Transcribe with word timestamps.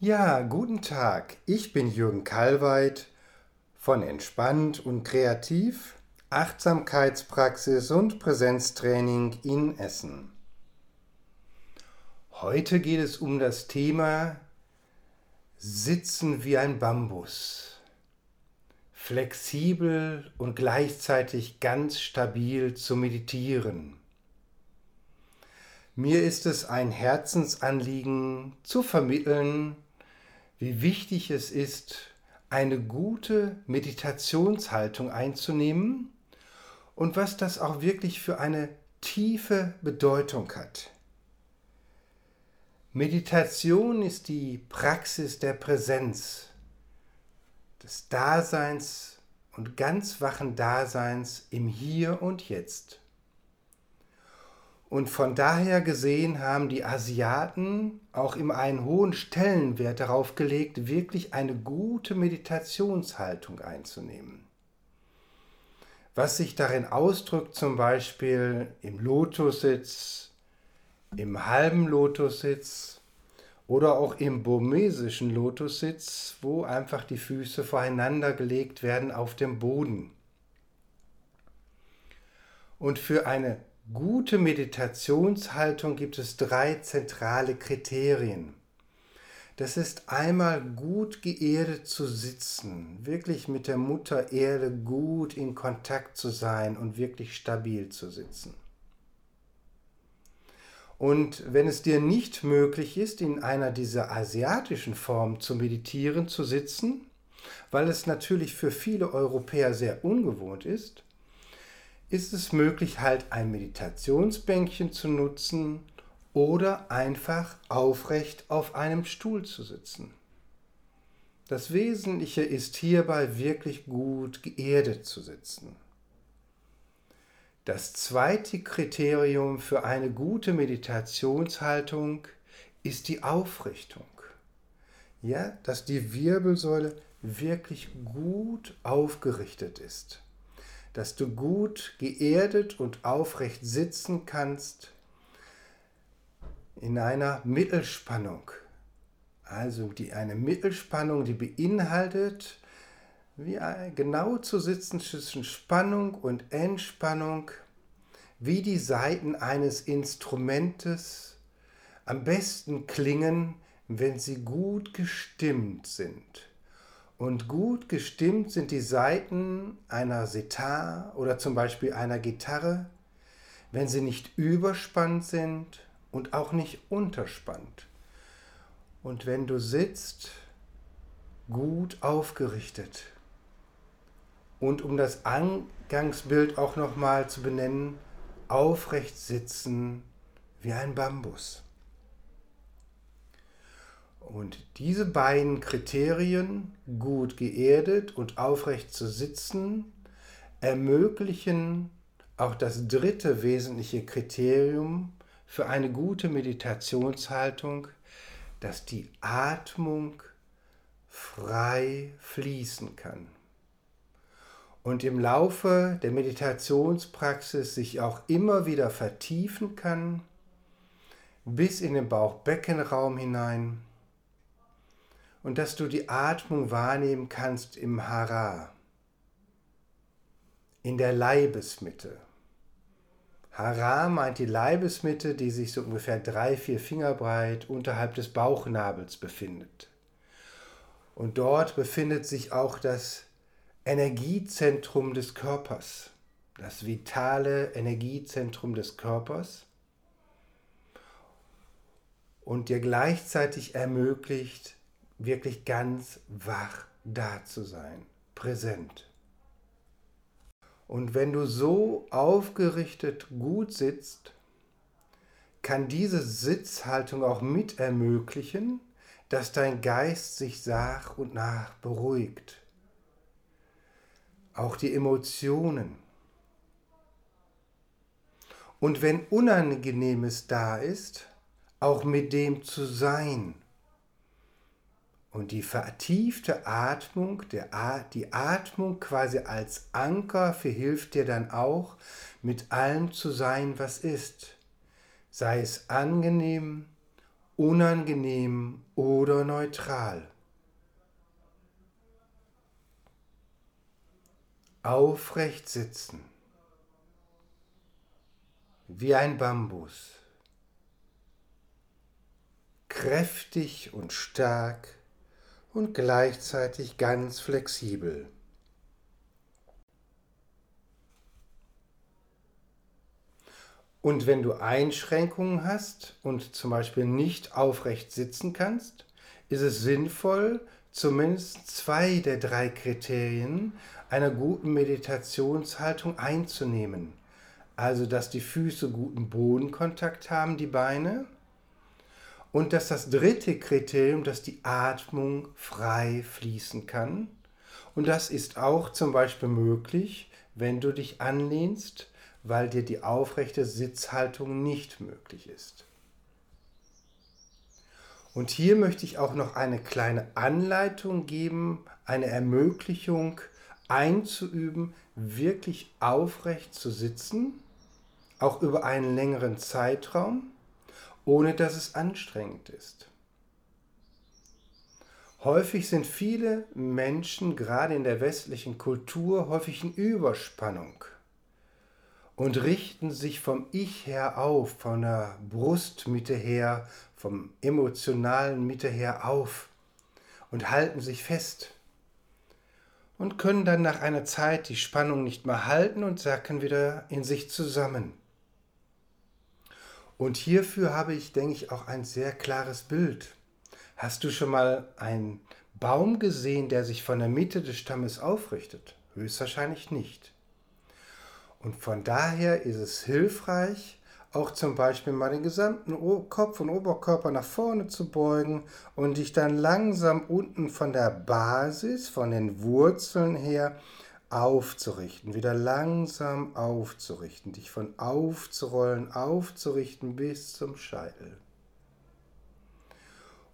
Ja, 0.00 0.42
guten 0.42 0.80
Tag. 0.80 1.38
Ich 1.44 1.72
bin 1.72 1.90
Jürgen 1.90 2.22
Kalweit 2.22 3.08
von 3.74 4.04
Entspannt 4.04 4.86
und 4.86 5.02
Kreativ, 5.02 5.96
Achtsamkeitspraxis 6.30 7.90
und 7.90 8.20
Präsenztraining 8.20 9.40
in 9.42 9.76
Essen. 9.76 10.30
Heute 12.30 12.78
geht 12.78 13.00
es 13.00 13.16
um 13.16 13.40
das 13.40 13.66
Thema 13.66 14.36
Sitzen 15.56 16.44
wie 16.44 16.58
ein 16.58 16.78
Bambus. 16.78 17.80
Flexibel 18.92 20.30
und 20.38 20.54
gleichzeitig 20.54 21.58
ganz 21.58 21.98
stabil 21.98 22.74
zu 22.74 22.94
meditieren. 22.94 23.96
Mir 25.96 26.22
ist 26.22 26.46
es 26.46 26.66
ein 26.66 26.92
Herzensanliegen 26.92 28.52
zu 28.62 28.84
vermitteln, 28.84 29.74
wie 30.58 30.82
wichtig 30.82 31.30
es 31.30 31.50
ist, 31.50 31.96
eine 32.50 32.80
gute 32.80 33.56
Meditationshaltung 33.66 35.10
einzunehmen 35.10 36.12
und 36.94 37.16
was 37.16 37.36
das 37.36 37.58
auch 37.58 37.80
wirklich 37.80 38.20
für 38.20 38.40
eine 38.40 38.70
tiefe 39.00 39.74
Bedeutung 39.82 40.50
hat. 40.54 40.90
Meditation 42.92 44.02
ist 44.02 44.28
die 44.28 44.58
Praxis 44.68 45.38
der 45.38 45.52
Präsenz, 45.52 46.48
des 47.82 48.08
Daseins 48.08 49.18
und 49.56 49.76
ganz 49.76 50.20
wachen 50.20 50.56
Daseins 50.56 51.46
im 51.50 51.68
Hier 51.68 52.22
und 52.22 52.48
Jetzt. 52.48 53.00
Und 54.88 55.10
von 55.10 55.34
daher 55.34 55.82
gesehen 55.82 56.40
haben 56.40 56.70
die 56.70 56.82
Asiaten 56.82 58.00
auch 58.12 58.36
immer 58.36 58.56
einen 58.56 58.84
hohen 58.84 59.12
Stellenwert 59.12 60.00
darauf 60.00 60.34
gelegt, 60.34 60.86
wirklich 60.86 61.34
eine 61.34 61.54
gute 61.54 62.14
Meditationshaltung 62.14 63.60
einzunehmen. 63.60 64.46
Was 66.14 66.38
sich 66.38 66.54
darin 66.54 66.86
ausdrückt, 66.86 67.54
zum 67.54 67.76
Beispiel 67.76 68.72
im 68.80 68.98
Lotussitz, 68.98 70.30
im 71.16 71.46
halben 71.46 71.86
Lotussitz 71.86 73.02
oder 73.66 73.98
auch 73.98 74.18
im 74.18 74.42
burmesischen 74.42 75.34
Lotussitz, 75.34 76.36
wo 76.40 76.64
einfach 76.64 77.04
die 77.04 77.18
Füße 77.18 77.62
voreinander 77.62 78.32
gelegt 78.32 78.82
werden 78.82 79.12
auf 79.12 79.34
dem 79.34 79.58
Boden. 79.58 80.12
Und 82.78 82.98
für 82.98 83.26
eine 83.26 83.58
gute 83.92 84.38
Meditationshaltung 84.38 85.96
gibt 85.96 86.18
es 86.18 86.36
drei 86.36 86.74
zentrale 86.76 87.54
Kriterien. 87.54 88.54
Das 89.56 89.76
ist 89.76 90.08
einmal 90.08 90.60
gut 90.60 91.22
geerdet 91.22 91.86
zu 91.86 92.06
sitzen, 92.06 92.98
wirklich 93.02 93.48
mit 93.48 93.66
der 93.66 93.78
Mutter 93.78 94.30
Erde 94.30 94.70
gut 94.70 95.36
in 95.36 95.54
Kontakt 95.54 96.16
zu 96.16 96.30
sein 96.30 96.76
und 96.76 96.96
wirklich 96.96 97.34
stabil 97.34 97.88
zu 97.88 98.10
sitzen. 98.10 98.54
Und 100.96 101.44
wenn 101.52 101.66
es 101.66 101.82
dir 101.82 102.00
nicht 102.00 102.44
möglich 102.44 102.98
ist, 102.98 103.20
in 103.20 103.42
einer 103.42 103.70
dieser 103.70 104.12
asiatischen 104.12 104.94
Formen 104.94 105.40
zu 105.40 105.54
meditieren, 105.54 106.28
zu 106.28 106.44
sitzen, 106.44 107.06
weil 107.70 107.88
es 107.88 108.06
natürlich 108.06 108.54
für 108.54 108.70
viele 108.70 109.12
Europäer 109.12 109.74
sehr 109.74 110.04
ungewohnt 110.04 110.66
ist, 110.66 111.04
ist 112.10 112.32
es 112.32 112.52
möglich, 112.52 113.00
halt 113.00 113.26
ein 113.30 113.50
Meditationsbänkchen 113.50 114.92
zu 114.92 115.08
nutzen 115.08 115.80
oder 116.32 116.90
einfach 116.90 117.56
aufrecht 117.68 118.44
auf 118.48 118.74
einem 118.74 119.04
Stuhl 119.04 119.44
zu 119.44 119.62
sitzen. 119.62 120.12
Das 121.48 121.72
Wesentliche 121.72 122.42
ist 122.42 122.76
hierbei 122.76 123.38
wirklich 123.38 123.86
gut 123.86 124.42
geerdet 124.42 125.06
zu 125.06 125.20
sitzen. 125.20 125.74
Das 127.64 127.92
zweite 127.92 128.62
Kriterium 128.62 129.58
für 129.58 129.84
eine 129.84 130.10
gute 130.10 130.54
Meditationshaltung 130.54 132.26
ist 132.82 133.08
die 133.08 133.22
Aufrichtung. 133.22 134.06
Ja, 135.20 135.58
dass 135.64 135.84
die 135.84 136.14
Wirbelsäule 136.14 136.96
wirklich 137.20 137.88
gut 138.04 138.74
aufgerichtet 138.84 139.80
ist 139.80 140.22
dass 140.92 141.16
du 141.16 141.28
gut 141.28 141.94
geerdet 141.98 142.80
und 142.80 143.04
aufrecht 143.04 143.64
sitzen 143.64 144.26
kannst 144.26 144.92
in 146.80 146.98
einer 146.98 147.40
Mittelspannung. 147.44 148.50
Also 149.44 149.92
die, 149.92 150.12
eine 150.12 150.34
Mittelspannung, 150.34 151.24
die 151.24 151.34
beinhaltet, 151.34 152.58
wie 153.36 153.58
genau 153.94 154.38
zu 154.38 154.58
sitzen 154.58 155.00
zwischen 155.00 155.44
Spannung 155.44 156.14
und 156.14 156.52
Entspannung, 156.52 157.50
wie 158.40 158.62
die 158.62 158.78
Saiten 158.78 159.36
eines 159.36 159.82
Instrumentes 159.82 161.36
am 162.04 162.24
besten 162.24 162.86
klingen, 162.86 163.54
wenn 163.86 164.18
sie 164.18 164.44
gut 164.44 164.92
gestimmt 164.92 165.86
sind. 165.86 166.47
Und 167.18 167.48
gut 167.48 167.88
gestimmt 167.88 168.52
sind 168.52 168.70
die 168.70 168.80
Saiten 168.80 169.76
einer 169.88 170.28
Sitar 170.28 171.12
oder 171.16 171.36
zum 171.36 171.56
Beispiel 171.56 171.92
einer 171.92 172.20
Gitarre, 172.20 172.86
wenn 173.72 173.88
sie 173.88 174.00
nicht 174.00 174.38
überspannt 174.38 175.24
sind 175.24 175.80
und 176.12 176.32
auch 176.32 176.52
nicht 176.52 176.78
unterspannt. 176.90 177.88
Und 179.02 179.26
wenn 179.26 179.48
du 179.48 179.58
sitzt, 179.58 180.30
gut 181.50 181.98
aufgerichtet. 182.02 183.04
Und 184.60 184.82
um 184.82 184.96
das 184.96 185.24
Angangsbild 185.24 186.56
auch 186.56 186.76
nochmal 186.76 187.28
zu 187.28 187.42
benennen, 187.42 187.98
aufrecht 188.46 189.18
sitzen 189.18 190.04
wie 190.62 190.72
ein 190.72 190.94
Bambus. 190.94 191.64
Und 194.28 194.58
diese 194.76 195.06
beiden 195.06 195.60
Kriterien, 195.60 196.74
gut 196.98 197.38
geerdet 197.38 198.14
und 198.14 198.36
aufrecht 198.36 198.92
zu 198.92 199.06
sitzen, 199.08 199.90
ermöglichen 200.60 201.90
auch 202.36 202.54
das 202.54 202.86
dritte 202.88 203.42
wesentliche 203.42 204.04
Kriterium 204.04 205.14
für 205.46 205.66
eine 205.66 205.90
gute 205.90 206.28
Meditationshaltung, 206.28 207.88
dass 208.60 208.84
die 208.84 209.08
Atmung 209.22 210.22
frei 211.08 212.12
fließen 212.18 212.96
kann. 212.96 213.28
Und 214.82 215.04
im 215.04 215.18
Laufe 215.18 215.98
der 216.02 216.10
Meditationspraxis 216.10 217.74
sich 217.74 218.00
auch 218.00 218.20
immer 218.26 218.66
wieder 218.66 218.90
vertiefen 218.90 219.74
kann, 219.74 220.20
bis 221.46 221.80
in 221.80 221.94
den 221.94 222.10
Bauchbeckenraum 222.10 223.16
hinein 223.16 223.78
und 225.48 225.56
dass 225.56 225.76
du 225.76 225.88
die 225.88 226.10
Atmung 226.10 226.70
wahrnehmen 226.70 227.30
kannst 227.30 227.78
im 227.78 228.06
Hara, 228.06 228.70
in 230.82 230.98
der 230.98 231.14
Leibesmitte. 231.14 232.20
Hara 233.52 234.10
meint 234.10 234.36
die 234.36 234.44
Leibesmitte, 234.44 235.34
die 235.34 235.50
sich 235.50 235.72
so 235.72 235.80
ungefähr 235.80 236.20
drei, 236.20 236.58
vier 236.58 236.78
Finger 236.78 237.14
breit 237.14 237.70
unterhalb 237.70 238.14
des 238.14 238.28
Bauchnabels 238.28 239.16
befindet. 239.16 239.88
Und 241.14 241.38
dort 241.38 241.76
befindet 241.76 242.26
sich 242.26 242.52
auch 242.52 242.78
das 242.78 243.24
Energiezentrum 243.86 245.14
des 245.14 245.34
Körpers, 245.34 246.10
das 246.58 246.84
vitale 246.84 247.72
Energiezentrum 247.72 248.74
des 248.74 248.98
Körpers 248.98 249.64
und 252.42 252.68
dir 252.68 252.80
gleichzeitig 252.80 253.74
ermöglicht, 253.74 254.77
wirklich 255.18 255.64
ganz 255.64 256.20
wach 256.28 256.86
da 257.04 257.44
zu 257.44 257.64
sein, 257.64 258.06
präsent. 258.34 259.10
Und 260.86 261.14
wenn 261.14 261.32
du 261.32 261.44
so 261.44 262.06
aufgerichtet 262.10 263.26
gut 263.38 263.72
sitzt, 263.72 264.32
kann 265.60 265.88
diese 265.88 266.22
Sitzhaltung 266.22 267.24
auch 267.24 267.42
mit 267.42 267.78
ermöglichen, 267.78 268.80
dass 269.28 269.52
dein 269.52 269.82
Geist 269.82 270.38
sich 270.38 270.64
nach 270.64 271.18
und 271.18 271.34
nach 271.34 271.74
beruhigt. 271.74 272.62
Auch 274.54 274.76
die 274.76 274.94
Emotionen. 274.94 275.96
Und 278.80 279.02
wenn 279.02 279.26
Unangenehmes 279.26 280.46
da 280.46 280.78
ist, 280.78 281.26
auch 281.80 282.04
mit 282.04 282.32
dem 282.32 282.62
zu 282.62 282.86
sein 282.86 283.54
und 285.38 285.52
die 285.52 285.62
vertiefte 285.62 286.66
Atmung, 286.66 287.42
der, 287.48 288.04
die 288.12 288.32
Atmung 288.32 289.00
quasi 289.00 289.38
als 289.38 289.88
Anker 289.92 290.52
verhilft 290.52 291.14
dir 291.14 291.24
dann 291.24 291.50
auch, 291.50 291.96
mit 292.42 292.70
allem 292.72 293.12
zu 293.12 293.30
sein, 293.30 293.78
was 293.78 293.98
ist. 293.98 294.56
Sei 295.30 295.60
es 295.60 295.88
angenehm 295.88 296.86
unangenehm 297.58 298.84
oder 298.94 299.44
neutral. 299.44 300.30
Aufrecht 304.84 305.68
sitzen, 305.68 306.24
wie 308.86 309.16
ein 309.16 309.36
Bambus, 309.36 310.12
kräftig 312.88 313.92
und 313.92 314.12
stark 314.12 314.97
und 315.78 315.94
gleichzeitig 315.94 316.96
ganz 316.96 317.38
flexibel. 317.38 318.26
Und 324.00 324.26
wenn 324.26 324.42
du 324.42 324.54
Einschränkungen 324.54 325.62
hast 325.62 326.16
und 326.24 326.56
zum 326.56 326.70
Beispiel 326.70 327.04
nicht 327.04 327.56
aufrecht 327.56 328.10
sitzen 328.10 328.52
kannst, 328.52 329.06
ist 329.50 329.60
es 329.60 329.80
sinnvoll, 329.80 330.60
zumindest 330.90 331.68
zwei 331.68 332.18
der 332.18 332.38
drei 332.38 332.70
Kriterien 332.70 333.72
einer 334.10 334.30
guten 334.30 334.72
Meditationshaltung 334.72 336.18
einzunehmen. 336.18 337.12
Also, 337.76 338.06
dass 338.06 338.30
die 338.30 338.40
Füße 338.40 338.90
guten 338.90 339.30
Bodenkontakt 339.30 340.28
haben, 340.28 340.56
die 340.56 340.66
Beine. 340.66 341.26
Und 342.52 342.72
dass 342.72 342.88
das 342.88 343.10
dritte 343.10 343.58
Kriterium, 343.58 344.24
dass 344.24 344.42
die 344.42 344.60
Atmung 344.62 345.48
frei 345.54 346.24
fließen 346.28 346.86
kann. 346.86 347.28
Und 347.94 348.08
das 348.08 348.30
ist 348.30 348.56
auch 348.56 348.90
zum 348.92 349.12
Beispiel 349.12 349.48
möglich, 349.48 350.30
wenn 350.54 350.80
du 350.80 350.92
dich 350.92 351.20
anlehnst 351.20 352.08
weil 352.42 352.68
dir 352.68 352.84
die 352.84 353.02
aufrechte 353.02 353.64
Sitzhaltung 353.64 354.62
nicht 354.62 355.00
möglich 355.00 355.48
ist. 355.48 355.84
Und 358.34 358.50
hier 358.50 358.76
möchte 358.76 359.04
ich 359.04 359.18
auch 359.18 359.34
noch 359.34 359.56
eine 359.56 359.78
kleine 359.78 360.28
Anleitung 360.34 361.26
geben, 361.26 361.84
eine 362.04 362.26
Ermöglichung 362.26 363.40
einzuüben, 363.88 364.94
wirklich 365.16 365.92
aufrecht 365.98 366.74
zu 366.74 366.90
sitzen, 366.90 367.54
auch 368.38 368.62
über 368.62 368.84
einen 368.84 369.16
längeren 369.16 369.58
Zeitraum, 369.58 370.44
ohne 371.28 371.52
dass 371.52 371.76
es 371.76 371.94
anstrengend 371.94 372.70
ist. 372.70 373.06
Häufig 375.44 375.86
sind 375.86 376.06
viele 376.06 376.64
Menschen, 376.74 377.54
gerade 377.54 377.94
in 377.94 378.02
der 378.02 378.22
westlichen 378.22 378.78
Kultur, 378.78 379.48
häufig 379.48 379.84
in 379.84 379.92
Überspannung 379.92 381.04
und 382.34 382.62
richten 382.62 383.10
sich 383.10 383.40
vom 383.40 383.66
Ich 383.72 384.06
her 384.06 384.38
auf, 384.38 384.78
von 384.78 385.02
der 385.02 385.38
Brustmitte 385.50 386.34
her, 386.34 386.88
vom 387.14 387.50
emotionalen 387.60 388.66
Mitte 388.66 388.88
her 388.88 389.28
auf 389.28 389.68
und 390.50 390.70
halten 390.70 391.02
sich 391.02 391.22
fest 391.22 391.74
und 393.18 393.36
können 393.36 393.66
dann 393.66 393.82
nach 393.82 394.00
einer 394.00 394.24
Zeit 394.24 394.70
die 394.70 394.76
Spannung 394.76 395.24
nicht 395.24 395.46
mehr 395.46 395.66
halten 395.66 396.04
und 396.04 396.20
sacken 396.20 396.62
wieder 396.62 397.04
in 397.10 397.22
sich 397.22 397.50
zusammen. 397.50 398.17
Und 400.18 400.36
hierfür 400.36 400.92
habe 400.94 401.14
ich, 401.14 401.32
denke 401.32 401.52
ich, 401.52 401.70
auch 401.70 401.86
ein 401.86 402.04
sehr 402.04 402.32
klares 402.32 402.82
Bild. 402.82 403.28
Hast 403.96 404.24
du 404.24 404.30
schon 404.30 404.50
mal 404.50 404.88
einen 404.96 405.40
Baum 405.78 406.18
gesehen, 406.18 406.68
der 406.68 406.84
sich 406.84 407.04
von 407.04 407.20
der 407.20 407.28
Mitte 407.28 407.62
des 407.62 407.76
Stammes 407.76 408.18
aufrichtet? 408.18 408.96
Höchstwahrscheinlich 409.14 409.92
nicht. 409.92 410.32
Und 411.60 411.76
von 411.76 412.02
daher 412.02 412.62
ist 412.62 412.76
es 412.76 413.02
hilfreich, 413.02 414.00
auch 414.32 414.50
zum 414.50 414.74
Beispiel 414.74 415.12
mal 415.12 415.30
den 415.30 415.42
gesamten 415.42 415.96
Kopf 416.28 416.60
und 416.60 416.68
Oberkörper 416.68 417.30
nach 417.30 417.44
vorne 417.44 417.86
zu 417.86 418.10
beugen 418.10 418.64
und 418.94 419.16
dich 419.16 419.32
dann 419.32 419.56
langsam 419.56 420.22
unten 420.28 420.68
von 420.68 420.92
der 420.92 421.10
Basis, 421.10 422.08
von 422.08 422.32
den 422.32 422.62
Wurzeln 422.62 423.36
her 423.36 423.76
aufzurichten, 424.30 425.34
wieder 425.34 425.54
langsam 425.54 426.54
aufzurichten, 426.54 427.52
dich 427.52 427.70
von 427.70 427.98
aufzurollen, 427.98 429.12
aufzurichten 429.12 430.16
bis 430.16 430.52
zum 430.52 430.76
Scheitel. 430.76 431.38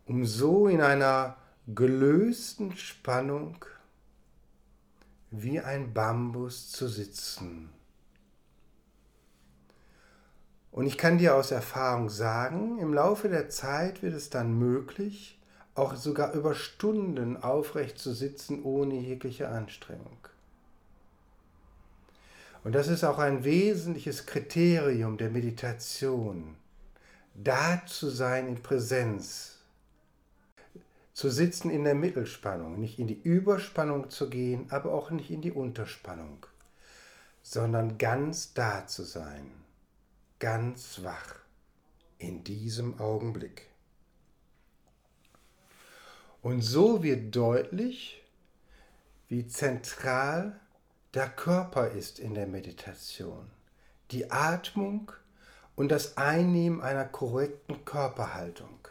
Um 0.06 0.26
so 0.26 0.68
in 0.68 0.80
einer 0.80 1.36
gelösten 1.66 2.76
Spannung 2.76 3.64
wie 5.30 5.60
ein 5.60 5.94
Bambus 5.94 6.70
zu 6.70 6.88
sitzen. 6.88 7.70
Und 10.70 10.86
ich 10.86 10.98
kann 10.98 11.18
dir 11.18 11.36
aus 11.36 11.52
Erfahrung 11.52 12.10
sagen, 12.10 12.78
im 12.78 12.92
Laufe 12.92 13.28
der 13.28 13.48
Zeit 13.48 14.02
wird 14.02 14.14
es 14.14 14.28
dann 14.28 14.58
möglich, 14.58 15.40
auch 15.76 15.94
sogar 15.94 16.32
über 16.34 16.54
Stunden 16.54 17.36
aufrecht 17.36 17.98
zu 17.98 18.12
sitzen 18.12 18.62
ohne 18.64 18.96
jegliche 18.96 19.48
Anstrengung. 19.48 20.18
Und 22.64 22.74
das 22.74 22.88
ist 22.88 23.04
auch 23.04 23.18
ein 23.18 23.44
wesentliches 23.44 24.26
Kriterium 24.26 25.18
der 25.18 25.30
Meditation, 25.30 26.56
da 27.34 27.84
zu 27.86 28.08
sein 28.08 28.48
in 28.48 28.62
Präsenz, 28.62 29.58
zu 31.12 31.30
sitzen 31.30 31.70
in 31.70 31.84
der 31.84 31.94
Mittelspannung, 31.94 32.80
nicht 32.80 32.98
in 32.98 33.06
die 33.06 33.20
Überspannung 33.22 34.10
zu 34.10 34.28
gehen, 34.28 34.66
aber 34.70 34.92
auch 34.92 35.10
nicht 35.10 35.30
in 35.30 35.42
die 35.42 35.52
Unterspannung, 35.52 36.46
sondern 37.42 37.98
ganz 37.98 38.54
da 38.54 38.86
zu 38.86 39.04
sein 39.04 39.52
ganz 40.44 41.02
wach 41.02 41.36
in 42.18 42.44
diesem 42.44 43.00
Augenblick. 43.00 43.70
Und 46.42 46.60
so 46.60 47.02
wird 47.02 47.34
deutlich, 47.34 48.22
wie 49.28 49.46
zentral 49.46 50.60
der 51.14 51.28
Körper 51.28 51.90
ist 51.90 52.18
in 52.18 52.34
der 52.34 52.48
Meditation, 52.48 53.48
die 54.10 54.32
Atmung 54.32 55.12
und 55.76 55.90
das 55.90 56.16
Einnehmen 56.16 56.80
einer 56.80 57.04
korrekten 57.04 57.84
Körperhaltung. 57.84 58.88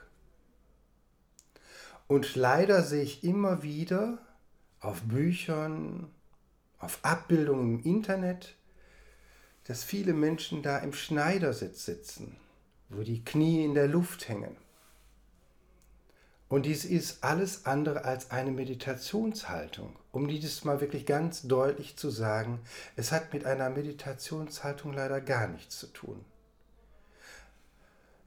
Und 2.08 2.36
leider 2.36 2.82
sehe 2.84 3.04
ich 3.04 3.26
immer 3.26 3.62
wieder 3.62 4.20
auf 4.80 5.02
Büchern, 5.02 6.10
auf 6.80 7.00
Abbildungen 7.04 7.80
im 7.80 7.84
Internet, 7.84 8.56
dass 9.66 9.84
viele 9.84 10.14
Menschen 10.14 10.62
da 10.62 10.78
im 10.78 10.94
Schneidersitz 10.94 11.86
sitzen, 11.86 12.38
wo 12.88 13.04
die 13.04 13.24
Knie 13.24 13.66
in 13.66 13.74
der 13.74 13.88
Luft 13.88 14.30
hängen. 14.30 14.56
Und 16.54 16.68
dies 16.68 16.86
ist 16.86 17.24
alles 17.24 17.66
andere 17.66 18.06
als 18.06 18.30
eine 18.30 18.52
Meditationshaltung. 18.52 19.96
Um 20.12 20.28
dieses 20.28 20.64
mal 20.64 20.82
wirklich 20.82 21.08
ganz 21.08 21.48
deutlich 21.48 21.98
zu 21.98 22.12
sagen, 22.12 22.60
es 22.96 23.12
hat 23.12 23.34
mit 23.34 23.48
einer 23.48 23.72
Meditationshaltung 23.72 24.94
leider 24.94 25.20
gar 25.20 25.48
nichts 25.48 25.80
zu 25.80 25.88
tun. 25.88 26.24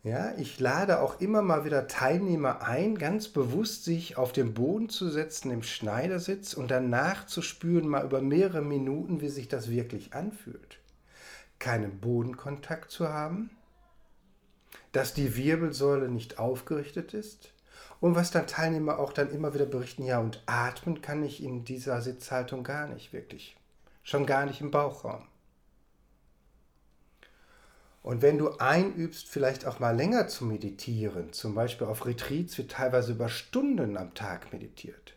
Ja, 0.02 0.34
ich 0.38 0.58
lade 0.58 1.02
auch 1.02 1.20
immer 1.20 1.40
mal 1.40 1.64
wieder 1.64 1.86
Teilnehmer 1.86 2.62
ein, 2.62 2.98
ganz 2.98 3.28
bewusst 3.28 3.84
sich 3.84 4.16
auf 4.16 4.32
den 4.32 4.54
Boden 4.54 4.88
zu 4.88 5.08
setzen 5.08 5.52
im 5.52 5.62
Schneidersitz 5.62 6.52
und 6.54 6.68
danach 6.72 7.26
zu 7.26 7.42
spüren, 7.42 7.86
mal 7.86 8.04
über 8.04 8.20
mehrere 8.20 8.60
Minuten, 8.60 9.20
wie 9.20 9.28
sich 9.28 9.46
das 9.46 9.70
wirklich 9.70 10.14
anfühlt 10.14 10.80
keinen 11.60 12.00
Bodenkontakt 12.00 12.90
zu 12.90 13.08
haben, 13.08 13.50
dass 14.90 15.14
die 15.14 15.36
Wirbelsäule 15.36 16.08
nicht 16.08 16.40
aufgerichtet 16.40 17.14
ist 17.14 17.52
und 18.00 18.14
was 18.14 18.30
dann 18.30 18.46
Teilnehmer 18.46 18.98
auch 18.98 19.12
dann 19.12 19.30
immer 19.30 19.54
wieder 19.54 19.66
berichten, 19.66 20.04
ja, 20.04 20.18
und 20.18 20.42
atmen 20.46 21.00
kann 21.02 21.22
ich 21.22 21.42
in 21.42 21.64
dieser 21.64 22.00
Sitzhaltung 22.00 22.64
gar 22.64 22.86
nicht 22.86 23.12
wirklich, 23.12 23.56
schon 24.02 24.26
gar 24.26 24.46
nicht 24.46 24.60
im 24.60 24.70
Bauchraum. 24.70 25.26
Und 28.02 28.22
wenn 28.22 28.38
du 28.38 28.50
einübst, 28.58 29.26
vielleicht 29.26 29.66
auch 29.66 29.80
mal 29.80 29.96
länger 29.96 30.28
zu 30.28 30.44
meditieren, 30.44 31.32
zum 31.32 31.56
Beispiel 31.56 31.88
auf 31.88 32.06
Retreats 32.06 32.56
wird 32.56 32.70
teilweise 32.70 33.12
über 33.12 33.28
Stunden 33.28 33.96
am 33.96 34.14
Tag 34.14 34.52
meditiert, 34.52 35.14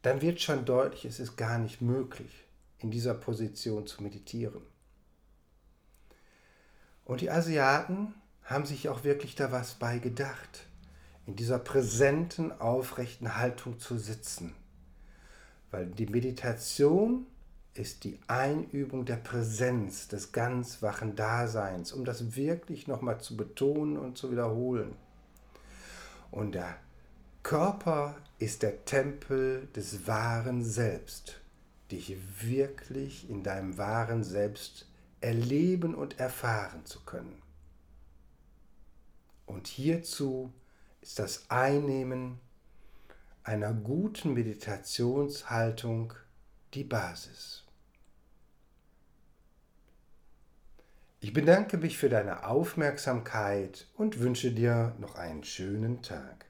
dann 0.00 0.22
wird 0.22 0.40
schon 0.40 0.64
deutlich, 0.64 1.04
es 1.04 1.20
ist 1.20 1.36
gar 1.36 1.58
nicht 1.58 1.82
möglich, 1.82 2.46
in 2.78 2.90
dieser 2.90 3.12
Position 3.12 3.86
zu 3.86 4.02
meditieren. 4.02 4.62
Und 7.04 7.20
die 7.20 7.30
Asiaten 7.30 8.14
haben 8.44 8.64
sich 8.64 8.88
auch 8.88 9.04
wirklich 9.04 9.34
da 9.34 9.52
was 9.52 9.74
bei 9.74 9.98
gedacht, 9.98 10.66
in 11.30 11.36
dieser 11.36 11.60
präsenten, 11.60 12.50
aufrechten 12.60 13.36
Haltung 13.36 13.78
zu 13.78 13.98
sitzen. 13.98 14.52
Weil 15.70 15.86
die 15.86 16.06
Meditation 16.06 17.24
ist 17.72 18.02
die 18.02 18.18
Einübung 18.26 19.04
der 19.04 19.14
Präsenz, 19.14 20.08
des 20.08 20.32
ganz 20.32 20.82
wachen 20.82 21.14
Daseins, 21.14 21.92
um 21.92 22.04
das 22.04 22.34
wirklich 22.34 22.88
nochmal 22.88 23.20
zu 23.20 23.36
betonen 23.36 23.96
und 23.96 24.18
zu 24.18 24.32
wiederholen. 24.32 24.96
Und 26.32 26.56
der 26.56 26.76
Körper 27.44 28.16
ist 28.40 28.64
der 28.64 28.84
Tempel 28.84 29.68
des 29.76 30.08
wahren 30.08 30.64
Selbst, 30.64 31.40
dich 31.92 32.16
wirklich 32.40 33.30
in 33.30 33.44
deinem 33.44 33.78
wahren 33.78 34.24
Selbst 34.24 34.88
erleben 35.20 35.94
und 35.94 36.18
erfahren 36.18 36.84
zu 36.86 36.98
können. 37.04 37.40
Und 39.46 39.68
hierzu 39.68 40.52
ist 41.00 41.18
das 41.18 41.50
Einnehmen 41.50 42.40
einer 43.42 43.72
guten 43.72 44.34
Meditationshaltung 44.34 46.12
die 46.74 46.84
Basis. 46.84 47.64
Ich 51.20 51.32
bedanke 51.32 51.76
mich 51.76 51.98
für 51.98 52.08
deine 52.08 52.46
Aufmerksamkeit 52.46 53.88
und 53.96 54.20
wünsche 54.20 54.52
dir 54.52 54.94
noch 54.98 55.16
einen 55.16 55.44
schönen 55.44 56.02
Tag. 56.02 56.49